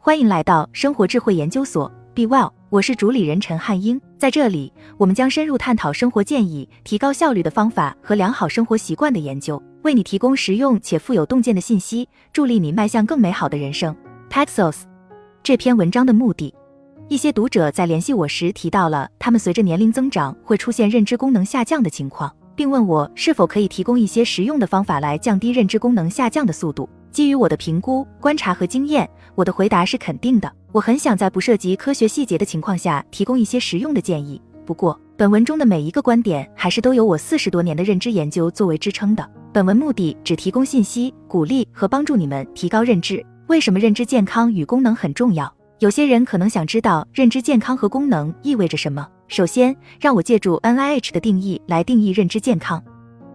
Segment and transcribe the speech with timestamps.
[0.00, 4.00] 欢迎来到生活智慧研究所，Be Well，我是主理人陈汉英。
[4.16, 13.94] 在这里，我们将深入探讨生活建议、提高效率的方法和良好生活习惯的研究，为你提供实用且富有洞见的信息，助力你迈向更美好的人生。
[14.30, 14.82] Paxos，
[15.42, 16.54] 这篇文章的目的，
[17.08, 22.32] 一些读者在联系我时提到了他们随着年龄增长会出现认知功能下降的情况。
[22.58, 26.90] 并问我是否可以提供一些实用的方法来降低认知功能下降的速度。
[27.12, 30.52] 基于我的评估、观察和经验，我的回答是肯定的。
[30.72, 34.42] 我很想在不涉及科学细节的情况下提供一些实用的建议。
[34.66, 39.24] 不过，本文中的每一个观点还是都有我四十多年的认知研究作为支撑的。
[39.52, 43.24] 本文目的只提供信息、鼓励和帮助你们提高认知。
[43.46, 45.48] 为什么认知健康与功能很重要？
[45.78, 49.06] 有些人可能想知道认知健康和功能意味着什么。
[49.28, 52.82] 首先，让我借助 NIH 的定义来定义认知健康。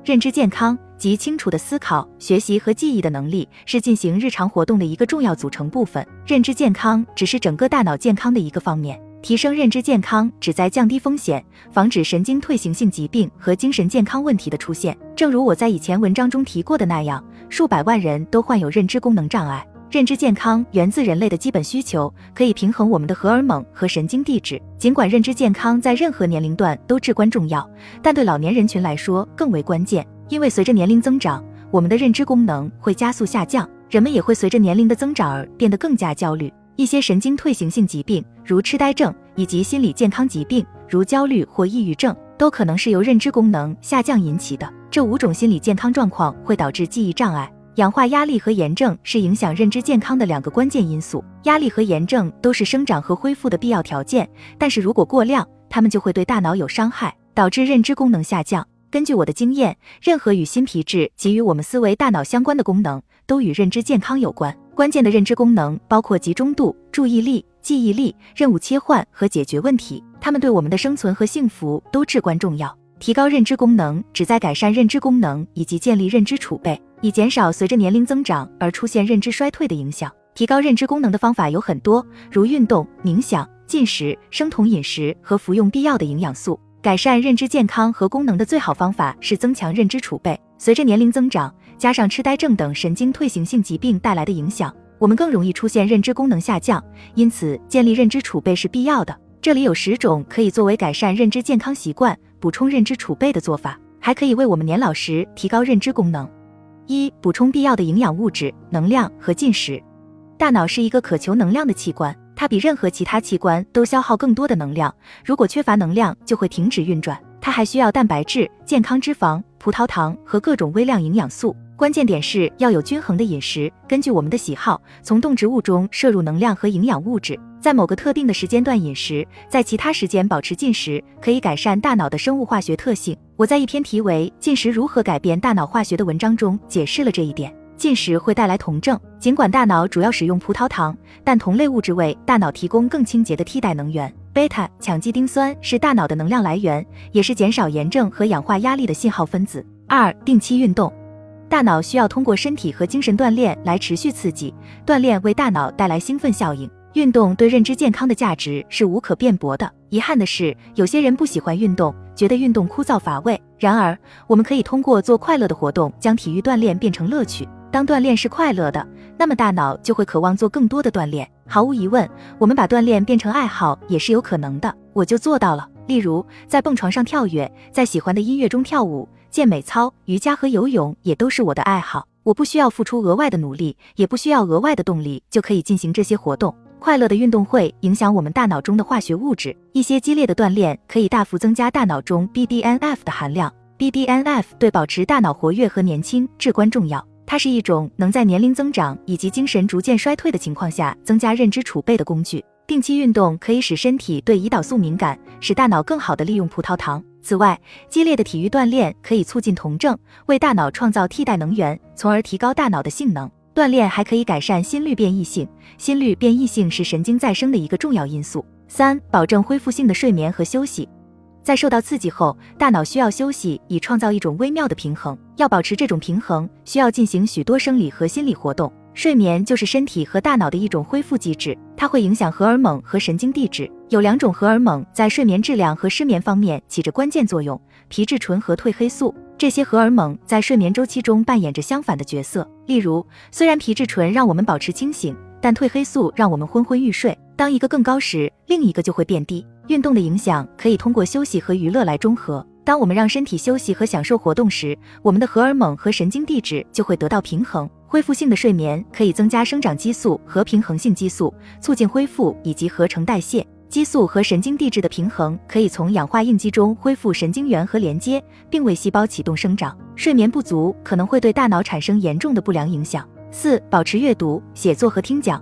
[0.03, 6.05] 认知健康即清楚的思考、学习和记忆的能力，是进行日常活动的一个重要组成部分。
[6.25, 8.99] 认知健康只是整个大脑健康的一个方面。
[9.21, 11.41] 提升认知健康，旨在降低风险，
[11.71, 14.97] 防止神经退行性疾病和精神健康问题的出现。
[15.15, 19.65] 正如我在以前文章中提过的那样，数百万人都患有认知功能障碍。
[19.93, 24.59] 认知健康源自人类的基本需求，可以平衡我们的荷尔蒙和神经递质。
[24.75, 27.69] 尽管认知健康在任何年龄段都至关重要，
[28.01, 36.51] 但对老年人群来说更为关键，因为随着年龄增长，我们的认知功能会加速下降，人们也会随着年龄的增长而变得更加焦虑。
[36.75, 44.67] 一些神经退行性疾病，如痴呆症，以及心理健康疾病，如焦虑或抑郁症，都可能是由认知功能下降引起的。
[44.89, 47.52] 这五种心理健康状况会导致记忆障碍。
[47.75, 51.23] 氧化压力和炎症是影响认知健康的两个关键因素。
[51.43, 54.29] 压力和炎症都是生长和恢复的必要条件，
[54.59, 58.67] 但是如果过量，它们就会对大脑有伤害，导致认知功能下降。
[58.91, 64.55] 根据我的经验，任何与新皮质及与我们思维大脑相关的功能，都与认知健康有关。
[64.75, 72.82] 关键的认知功能包括集中度、注意力、记忆力、任务切换和解决问题，它们对我们的生存和幸福都至关重要。
[73.03, 76.81] 提高认知功能，旨在改善认知功能以及建立认知储备。
[77.01, 80.09] 以减少随着年龄增长而出现认知衰退的影响。
[80.33, 86.57] 提高认知功能的方法有很多，如运动、冥想、进食、生酮饮食和服用必要的营养素。
[86.81, 90.39] 改善认知健康和功能的最好方法是增强认知储备。
[90.57, 96.81] 随着年龄增长，加上痴呆症等神经退行性疾病带来的影响，我们更容易出现认知功能下降。
[97.15, 99.13] 因此，建立认知储备是必要的。
[99.41, 106.29] 这里有十种可以作为改善认知健康习惯、补充认知储备的做法，还可以为我们年老时提高认知功能。
[106.87, 109.81] 一、补充必要的营养物质、能量和进食。
[110.37, 114.93] 大脑是一个渴求能量的器官，它比任何其他器官都消耗更多的能量。
[115.23, 117.17] 如果缺乏能量，就会停止运转。
[117.39, 121.55] 它还需要蛋白质、健康脂肪、葡萄糖和各种微量营养素。
[121.83, 127.37] 关键点是要有均衡的饮食，根据我们的喜好，从动植物中摄入能量和营养物质。
[127.59, 133.17] 在某个特定的时间段饮食，在其他时间保持进食，可以改善大脑的生物化学特性。
[133.35, 137.53] 我在一篇题为《进食如何改变大脑化学》的文章中解释了这一点。
[137.75, 144.09] 进食会带来酮症，尽管大脑主要使用葡萄糖，但酮类物质为大脑提供更清洁的替代能源。
[144.31, 149.65] 贝塔羟基丁酸是大脑的能量来源，也是减少炎症和氧化压力的信号分子。
[149.85, 150.91] 二、定期运动，
[151.49, 154.53] 大脑需要通过身体和精神锻炼来持续刺激，
[154.85, 156.69] 锻炼为大脑带来兴奋效应。
[156.93, 159.71] 运动对认知健康的价值是无可辩驳的。
[159.89, 163.41] 遗憾的是，有些人不喜欢运动，觉得运动枯燥乏味。
[163.57, 167.47] 然而，我们可以通过做快乐的活动，将体育锻炼变成乐趣。
[167.71, 168.87] 当锻炼是快乐的，
[169.17, 171.27] 那么大脑就会渴望做更多的锻炼。
[171.47, 174.71] 毫无疑问，我们把锻炼变成爱好也是有可能的。
[174.93, 175.67] 我就做到了。
[175.87, 182.07] 例如，在蹦床上跳跃，在喜欢的音乐中跳舞，健美操、瑜伽和游泳也都是我的爱好。
[182.21, 186.53] 我不需要付出额外的努力，也不需要额外的动力，就可以进行这些活动。
[186.77, 193.51] 快乐的运动会影响我们大脑中的化学物质，一些激烈的锻炼可以大幅增加大脑中 BDNF 的含量。
[193.79, 202.45] BDNF 对保持大脑活跃和年轻至关重要，它是一种能在年龄增长以及精神逐渐衰退的情况下增加认知储备的工具。
[202.73, 207.03] 定期运动可以使身体对胰岛素敏感，使大脑更好地利用葡萄糖。
[207.21, 213.29] 此外，激烈的体育锻炼可以促进酮症，为大脑创造替代能源，从而提高大脑的性能。
[213.53, 215.47] 锻炼还可以改善心率变异性，
[215.77, 218.43] 心率变异性是神经再生的一个重要因素。
[218.67, 220.89] 三、保证恢复性的睡眠和休息，
[221.43, 225.15] 在受到刺激后，大脑需要休息以创造一种微妙的平衡。
[225.35, 228.73] 要保持这种平衡，需要进行许多生理和心理活动。
[228.93, 233.69] 睡眠就是身体和大脑的一种恢复机制，它会影响荷尔蒙和神经递质。
[233.89, 239.13] 有两种荷尔蒙在睡眠质量和失眠方面起着关键作用：皮质醇和褪黑素。
[239.37, 242.47] 这些荷尔蒙在睡眠周期中扮演着相反的角色。
[242.67, 247.17] 例如，虽然皮质醇让我们保持清醒，但褪黑素让我们昏昏欲睡。
[247.35, 249.45] 当一个更高时，另一个就会变低。
[249.67, 252.45] 运动的影响可以通过休息和娱乐来中和。
[252.63, 257.69] 当我们让身体休息和享受活动时，我们的荷尔蒙和神经递质就会得到平衡。
[257.93, 261.31] 恢复性的睡眠可以增加生长激素和平衡性激素，
[261.61, 263.45] 促进恢复以及合成代谢。
[263.69, 268.19] 激素和神经递质的平衡可以从氧化应激中恢复神经元和连接，
[268.49, 269.77] 并为细胞启动生长。
[269.95, 273.07] 睡眠不足可能会对大脑产生严重的不良影响。
[273.29, 275.39] 四、保持阅读、写作和听讲。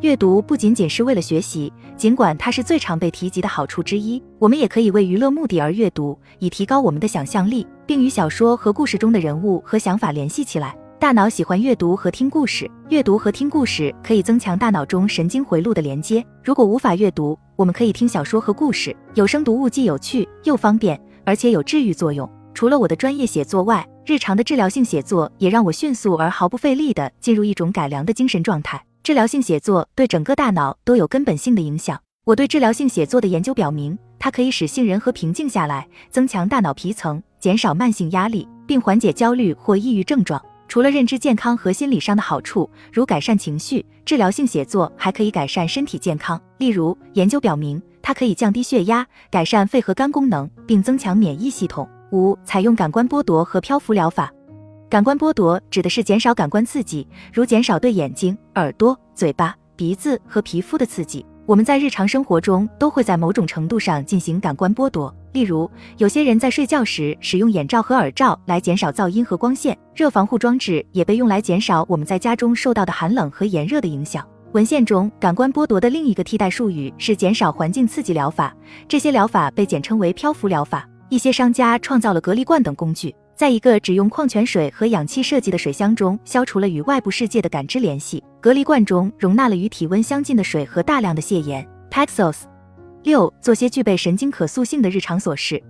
[0.00, 10.74] 阅读不仅仅是为了学习，尽管它是最常被提及的好处之一，我们也可以为娱乐目的而阅读，以提高我们的想象力，并与小说和故事中的人物和想法联系起来。
[11.04, 16.24] 大脑喜欢阅读和听故事，阅读和听故事可以增强大脑中神经回路的连接。
[16.42, 18.96] 如果无法阅读，我们可以听小说和故事。
[19.12, 22.26] 有声读物既有趣又方便，而且有治愈作用。
[22.54, 28.82] 除了我的专业写作外，日常的治疗性写作也让我迅速而毫不费力地进入一种改良的精神状态。
[29.02, 32.00] 治疗性写作对整个大脑都有根本性的影响。
[32.24, 40.42] 我对治疗性写作的研究表明，它可以使杏仁核平静下来，增强大脑皮层，减少慢性压力，并缓解焦虑或抑郁症状。
[40.66, 46.40] 除了认知健康和心理上的好处，如改善情绪，治疗性写作还可以改善身体健康。
[46.58, 51.88] 例如，研究表明它可以降低血压、改善肺和肝功能，并增强免疫系统。
[52.12, 54.32] 五、采用感官剥夺和漂浮疗法。
[54.88, 61.24] 感官剥夺指的是减少感官刺激，如减少对眼睛、耳朵、嘴巴、鼻子和皮肤的刺激。
[61.46, 69.76] 我们在日常生活中都会在某种程度上进行感官剥夺，例如，有些人在睡觉时使用眼罩和耳罩来减少噪音和光线。
[69.94, 74.26] 热防护装置也被用来减少我们在家中受到的寒冷和炎热的影响。
[74.52, 78.56] 文献中，感官剥夺的另一个替代术语是减少环境刺激疗法，
[78.88, 80.88] 这些疗法被简称为漂浮疗法。
[81.10, 83.14] 一些商家创造了隔离罐等工具。
[83.36, 88.22] 在一个只用矿泉水和氧气设计的水箱中，消除了与外部世界的感知联系。
[88.40, 92.42] 隔离罐中容纳了与体温相近的水和大量的泻盐 （Paxos）。
[93.02, 95.60] 六，做些具备神经可塑性的日常琐事。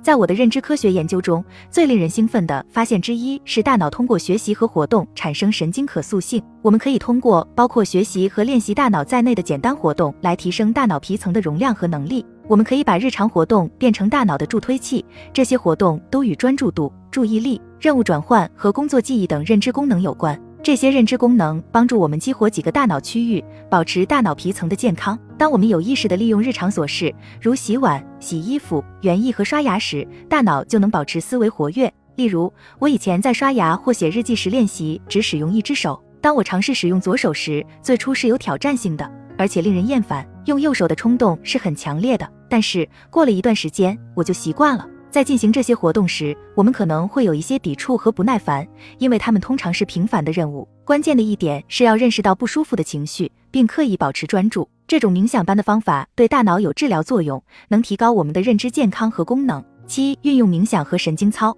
[0.00, 6.40] 在我的认知科学研究中，最令人兴奋的发现之一是大脑通过学习和活动产生神经可塑性。
[6.62, 12.24] 我们可以通过包括学习和练习大脑在内的简单活动来提升大脑皮层的容量和能力。
[12.46, 15.04] 我们可以把日常活动变成大脑的助推器，
[15.34, 20.40] 这些活动都与专注度、注意力、任务转换和工作记忆等认知功能有关。
[20.62, 25.18] 这些认知功能帮助我们激活几个大脑区域，保持大脑皮层的健康。
[25.38, 31.90] 当我们有意识地利用日常琐事，如洗碗、洗衣服、园艺和刷牙时，大脑就能保持思维活跃。
[32.16, 36.02] 例如，我以前在刷牙或写日记时练习只使用一只手。
[36.20, 39.08] 当我尝试使用左手时，最初是有挑战性的，
[39.38, 40.28] 而且令人厌烦。
[40.46, 44.84] 用右手的冲动是很强烈的，但是过了一段时间，我就习惯了。
[45.10, 48.66] 在进行这些活动时，我们可能会有一些抵触和不耐烦，
[48.98, 50.68] 因为它们通常是平凡的任务。
[50.84, 54.68] 关键的一点是要认识到不舒服的情绪，并刻意保持专注。
[54.86, 59.64] 这种冥想般的方法对大脑有治疗作用，能提高我们的认知健康和功能。
[59.86, 61.56] 七、运用冥想和神经操，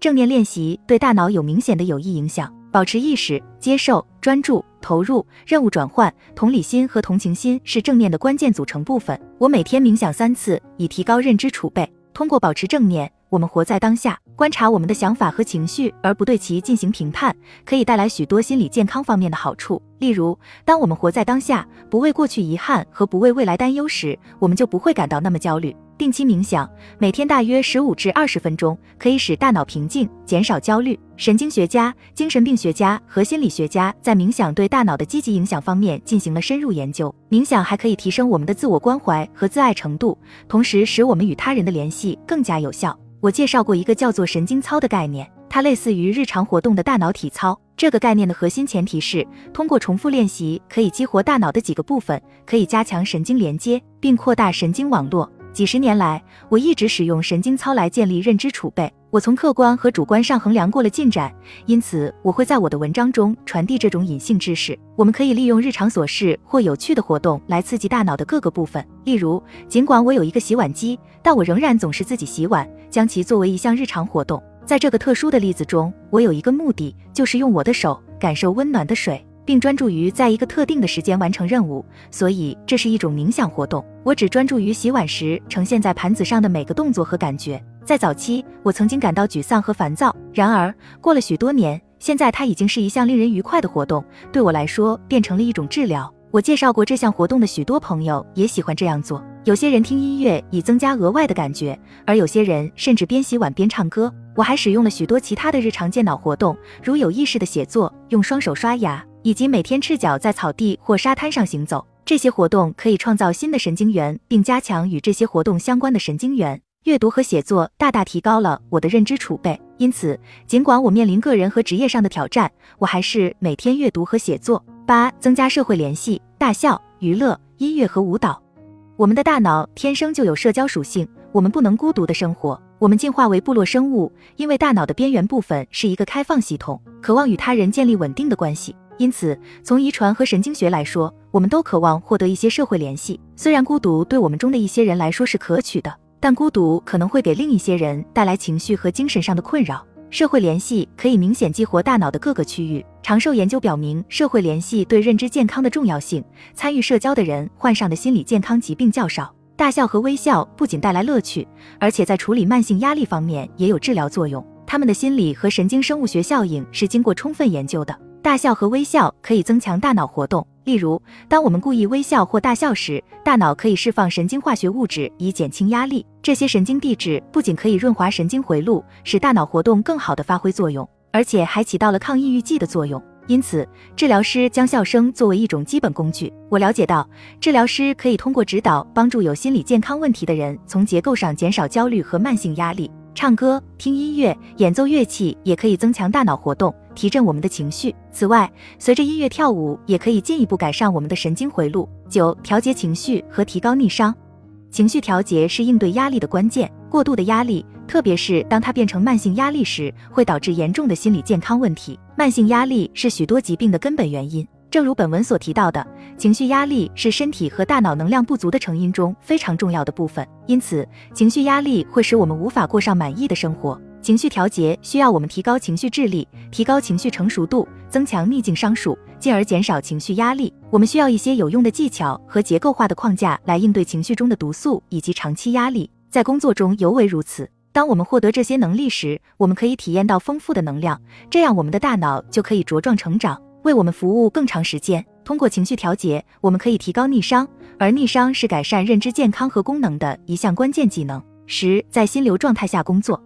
[0.00, 2.52] 正念练习对大脑有明显的有益影响。
[2.72, 9.18] 保持意识、接受、专注、投入、任务转换、同理心和同情心是正念的关键组成部分。
[9.38, 11.90] 我每天冥想三次，以提高认知储备。
[12.16, 19.82] 通过保持正念，我们活在当下，观察我们的想法和情绪，而不对其进行评判，可以带来许多心理健康方面的好处。
[19.98, 25.76] 例如，当我们活在当下，不为过去遗憾和不为未来担忧时，我们就不会感到那么焦虑。
[25.98, 30.98] 定期冥想，每天大约十五至二十分钟，可以使大脑平静，减少焦虑。
[31.16, 37.14] 神经学家、精神病学家和心理学家在冥想对大脑的积极影响方面进行了深入研究。
[37.30, 42.98] 冥想还可以提升我们的自我关怀和自爱程度，同时使我们与他人的联系更加有效。
[43.20, 47.58] 我介绍过一个叫做神经操的概念，它类似于日常活动的大脑体操。
[47.74, 55.30] 这个概念的核心前提是，通过重复练习可以激活大脑的几个部分，可以加强神经连接，并扩大神经网络。
[55.56, 58.92] 几十年来，我一直使用神经操来建立认知储备。
[59.08, 61.34] 我从客观和主观上衡量过了进展，
[61.64, 64.78] 因此我会在我的文章中传递这种隐性知识。
[64.96, 68.86] 我们可以利用日常琐事或有趣的活动来刺激大脑的各个部分。
[69.04, 74.42] 例如，尽管我有一个洗碗机，但我仍然总是自己洗碗，将其作为一项日常活动。
[74.66, 79.26] 在这个特殊的例子中，我有一个目的，就是用我的手感受温暖的水。
[79.46, 83.82] 并专注于在一个特定的时间完成任务，所以这是一种冥想活动。
[84.04, 87.62] 我只专注于洗碗时呈现在盘子上的每个动作和感觉。
[87.84, 96.12] 在早期，我曾经感到沮丧和烦躁，然而过了许多年，现在它已经是一项令人愉快的活动，对我来说变成了一种治疗。
[96.32, 99.24] 我介绍过这项活动的许多朋友也喜欢这样做。
[99.44, 104.12] 有些人听音乐以增加额外的感觉，而有些人甚至边洗碗边唱歌。
[104.34, 111.84] 我还使用了许多其他的日常健脑活动，如有意识的写作、用双手刷牙，以及每天赤脚在草地或沙滩上行走。
[112.04, 116.60] 这些活动可以创造新的神经元，并加强与这些活动相关的神经元。
[116.84, 120.16] 阅读和写作大大提高了我的认知储备，因此，
[120.46, 124.64] 尽管我面临个人和职业上的挑战，我还是每天阅读和写作。
[124.86, 128.40] 八、增加社会联系、大笑、娱乐、音乐和舞蹈。
[128.96, 132.62] 我们的大脑天生就有社交属性，我们不能孤独的生活。
[132.78, 138.76] 我们进化为部落生物，因为大脑的边缘部分是一个开放系统，渴望与他人建立稳定的关系。
[138.98, 143.20] 因此，从遗传和神经学来说，我们都渴望获得一些社会联系。
[143.34, 145.94] 虽然孤独对我们中的一些人来说是可取的。
[146.18, 149.86] 但孤独可能会给另一些人带来情绪和精神上的困扰。
[150.08, 152.84] 社会联系可以明显激活大脑的各个区域。
[153.02, 156.24] 长寿研究表明，社会联系对认知健康的重要性。
[156.54, 159.32] 参与社交的人患上的心理健康疾病较少。
[159.56, 161.46] 大笑和微笑不仅带来乐趣，
[161.78, 164.44] 而且在处理慢性压力方面也有治疗作用。
[164.66, 167.96] 他们的心理和神经生物学效应是经过充分研究的。
[168.26, 170.44] 大笑和微笑可以增强大脑活动。
[170.64, 176.04] 例如，当我们故意微笑或大笑时，大脑可以释放神经化学物质以减轻压力。
[176.20, 183.00] 这些神经递质不仅可以润滑神经回路，使大脑活动更好地发挥作用，而且还起到了抗抑郁剂的作用。
[183.28, 183.64] 因此，
[183.94, 186.32] 治疗师将笑声作为一种基本工具。
[186.50, 187.08] 我了解到，
[187.40, 192.90] 治疗师可以通过指导帮助有心理健康问题的人从结构上减少焦虑和慢性压力。
[193.14, 197.94] 唱歌、听音乐、演奏乐器也可以增强大脑活动，提振我们的情绪。
[198.10, 198.50] 此外，
[198.80, 201.88] 随着音乐跳舞也可以进一步改善我们的神经回路。
[202.08, 204.12] 九、调节情绪和提高逆商。
[204.70, 206.68] 情绪调节是应对压力的关键。
[206.90, 211.98] 过度的压力，特别是当它变成慢性压力时，会导致严重的心理健康问题。
[212.16, 214.46] 慢性压力是许多疾病的根本原因。
[214.70, 215.86] 正如本文所提到的，
[216.16, 220.26] 情绪压力是身体和大脑能量不足的成因中非常重要的部分。
[220.46, 223.80] 因此，情绪压力会使我们无法过上满意的生活。
[224.06, 230.54] 情绪调节需要我们提高情绪智力，提高情绪成熟度，增强逆境商数，进而减少情绪压力。
[230.70, 237.50] 我们需要一些有用的技巧和结构化的框架来应对情绪中的毒素以及长期压力，在工作中尤为如此。
[237.72, 243.36] 当我们获得这些能力时，我们可以体验到丰富的能量，这样我们的大脑就可以茁壮成长。
[243.64, 245.04] 为我们服务更长时间。
[245.24, 247.44] 通过情绪调节，我们可以提高逆商，
[247.76, 251.20] 而逆商是改善认知健康和功能的一项关键技能。
[251.48, 253.20] 十，在心流状态下工作，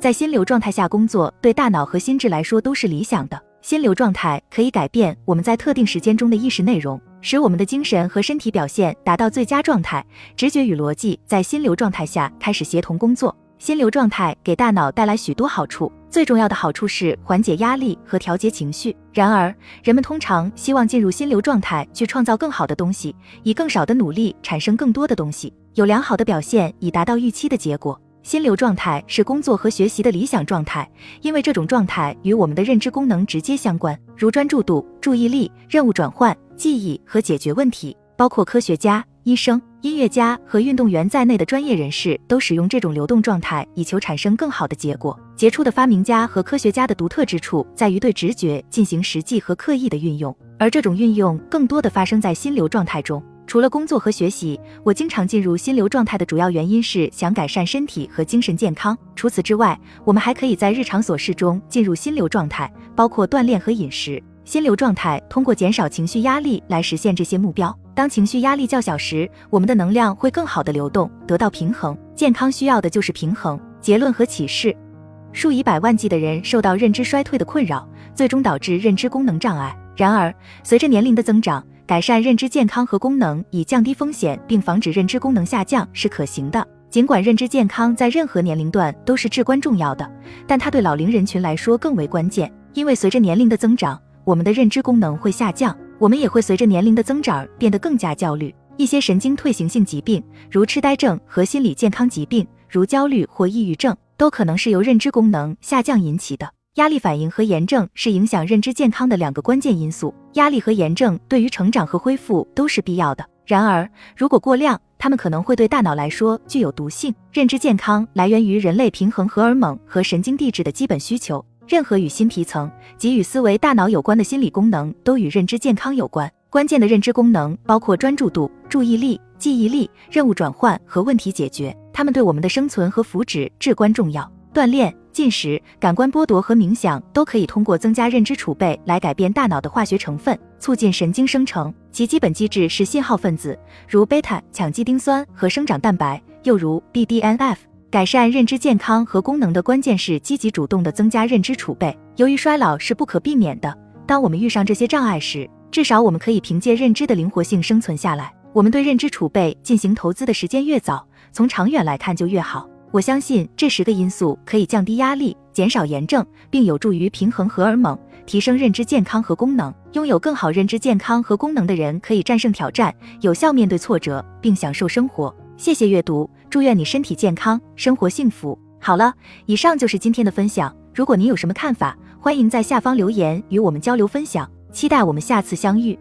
[0.00, 3.40] 在心流状态下工作对大脑和心智来说都是理想的。
[3.62, 10.04] 心流状态可以改变我们在特定时间中的意识内容，使我们的精神和身体表现达到最佳状态。
[10.36, 13.36] 直觉与逻辑在心流状态下开始协同工作。
[13.58, 18.96] 心流状态给大脑带来许多好处，最重要的好处是缓解压力和调节情绪。
[19.12, 19.52] 然而，
[19.82, 23.12] 人们通常希望进入心流状态去创造更好的东西，
[23.42, 28.00] 以更少的努力产生更多的东西，有良好的表现以达到预期的结果。
[28.22, 30.90] 心流状态是工作和学习的理想状态，
[31.22, 39.04] 因为这种状态与我们的认知功能直接相关，如专注度、注意力、任务转换、记忆和解决问题，包括科学家。
[39.24, 45.18] 医生、音乐家和运动员在内的专业人士都使用这种流动状态，以求产生更好的结果。
[45.36, 53.22] 杰出的发明家和科学家的独特之处在于对直觉进行实际和刻意的运用，而这种运用更多的发生在心流状态中。
[53.48, 58.96] 除了工作和学习，我经常进入心流状态的主要原因是想改善身体和精神健康。
[59.16, 64.22] 除此之外，我们还可以在日常琐事中进入心流状态，包括锻炼和饮食。
[64.44, 67.74] 心流状态通过减少情绪压力来实现这些目标。
[67.94, 71.96] 当情绪压力较小时，我们的能量会更好的流动，得到平衡。
[72.14, 73.58] 健康需要的就是平衡。
[73.80, 74.76] 结论和启示：
[75.32, 79.74] 数以百万计的人受到认知衰退的困扰，最终导致认知功能障碍。
[79.96, 86.68] 然而，随着年龄的增长，改善认知健康和功能，以降低风险并防止认知功能下降是可行的。
[86.90, 90.06] 尽管认知健康在任何年龄段都是至关重要的，
[90.46, 95.74] 但它对老龄人群来说更为关键，因为随着年龄的增长，我们的认知功能会下降。
[95.98, 98.54] 我们也会随着年龄的增长变得更加焦虑。
[98.76, 106.50] 一些神经退行性疾病，如痴呆症和心理健康疾病，如焦虑或抑郁症，都可能是由认知功能下降引起的。
[106.78, 110.14] 压力反应和炎症是影响认知健康的两个关键因素。
[110.34, 113.28] 压力和炎症对于成长和恢复都是必要的。
[113.44, 117.12] 然而，如果过量，它们可能会对大脑来说具有毒性。
[117.32, 121.44] 认知健康来源于人类平衡荷尔蒙和神经递质的基本需求。
[121.66, 126.30] 任何与新皮层及与思维大脑有关的心理功能都与认知健康有关。
[126.48, 134.30] 关键的认知功能包括专注度、注意力、记忆力、任务转换和问题解决，它们对我们的生存和福祉至关重要。
[134.54, 141.74] 锻炼、进食、感官剥夺和冥想都可以通过增加认知储备来改变大脑的化学成分，促进神经生成。
[141.90, 143.58] 其基本机制是信号分子，
[143.88, 147.56] 如贝塔、羟基丁酸和生长蛋白，又如 BDNF。
[147.90, 151.98] 改善认知健康和功能的关键是积极主动地增加认知储备。
[152.14, 158.32] 由于衰老是不可避免的，当我们遇上这些障碍时，至少我们可以凭借认知的灵活性生存下来。
[158.52, 162.68] 我们对认知储备进行投资的时间越早，从长远来看就越好。
[162.90, 169.72] 我相信这十个因素可以降低压力，减少炎症，并有助于平衡荷尔蒙，提升认知健康和功能。
[169.92, 175.34] 拥有更好认知健康和功能的人，可以战胜挑战，有效面对挫折，并享受生活。
[175.56, 178.58] 谢谢阅读，祝愿你身体健康，生活幸福。
[178.80, 179.12] 好了，
[179.46, 180.74] 以上就是今天的分享。
[180.94, 184.50] 如果您有什么看法，欢迎在下方留言与我们交流分享。
[184.72, 185.98] 期待我们下次相遇。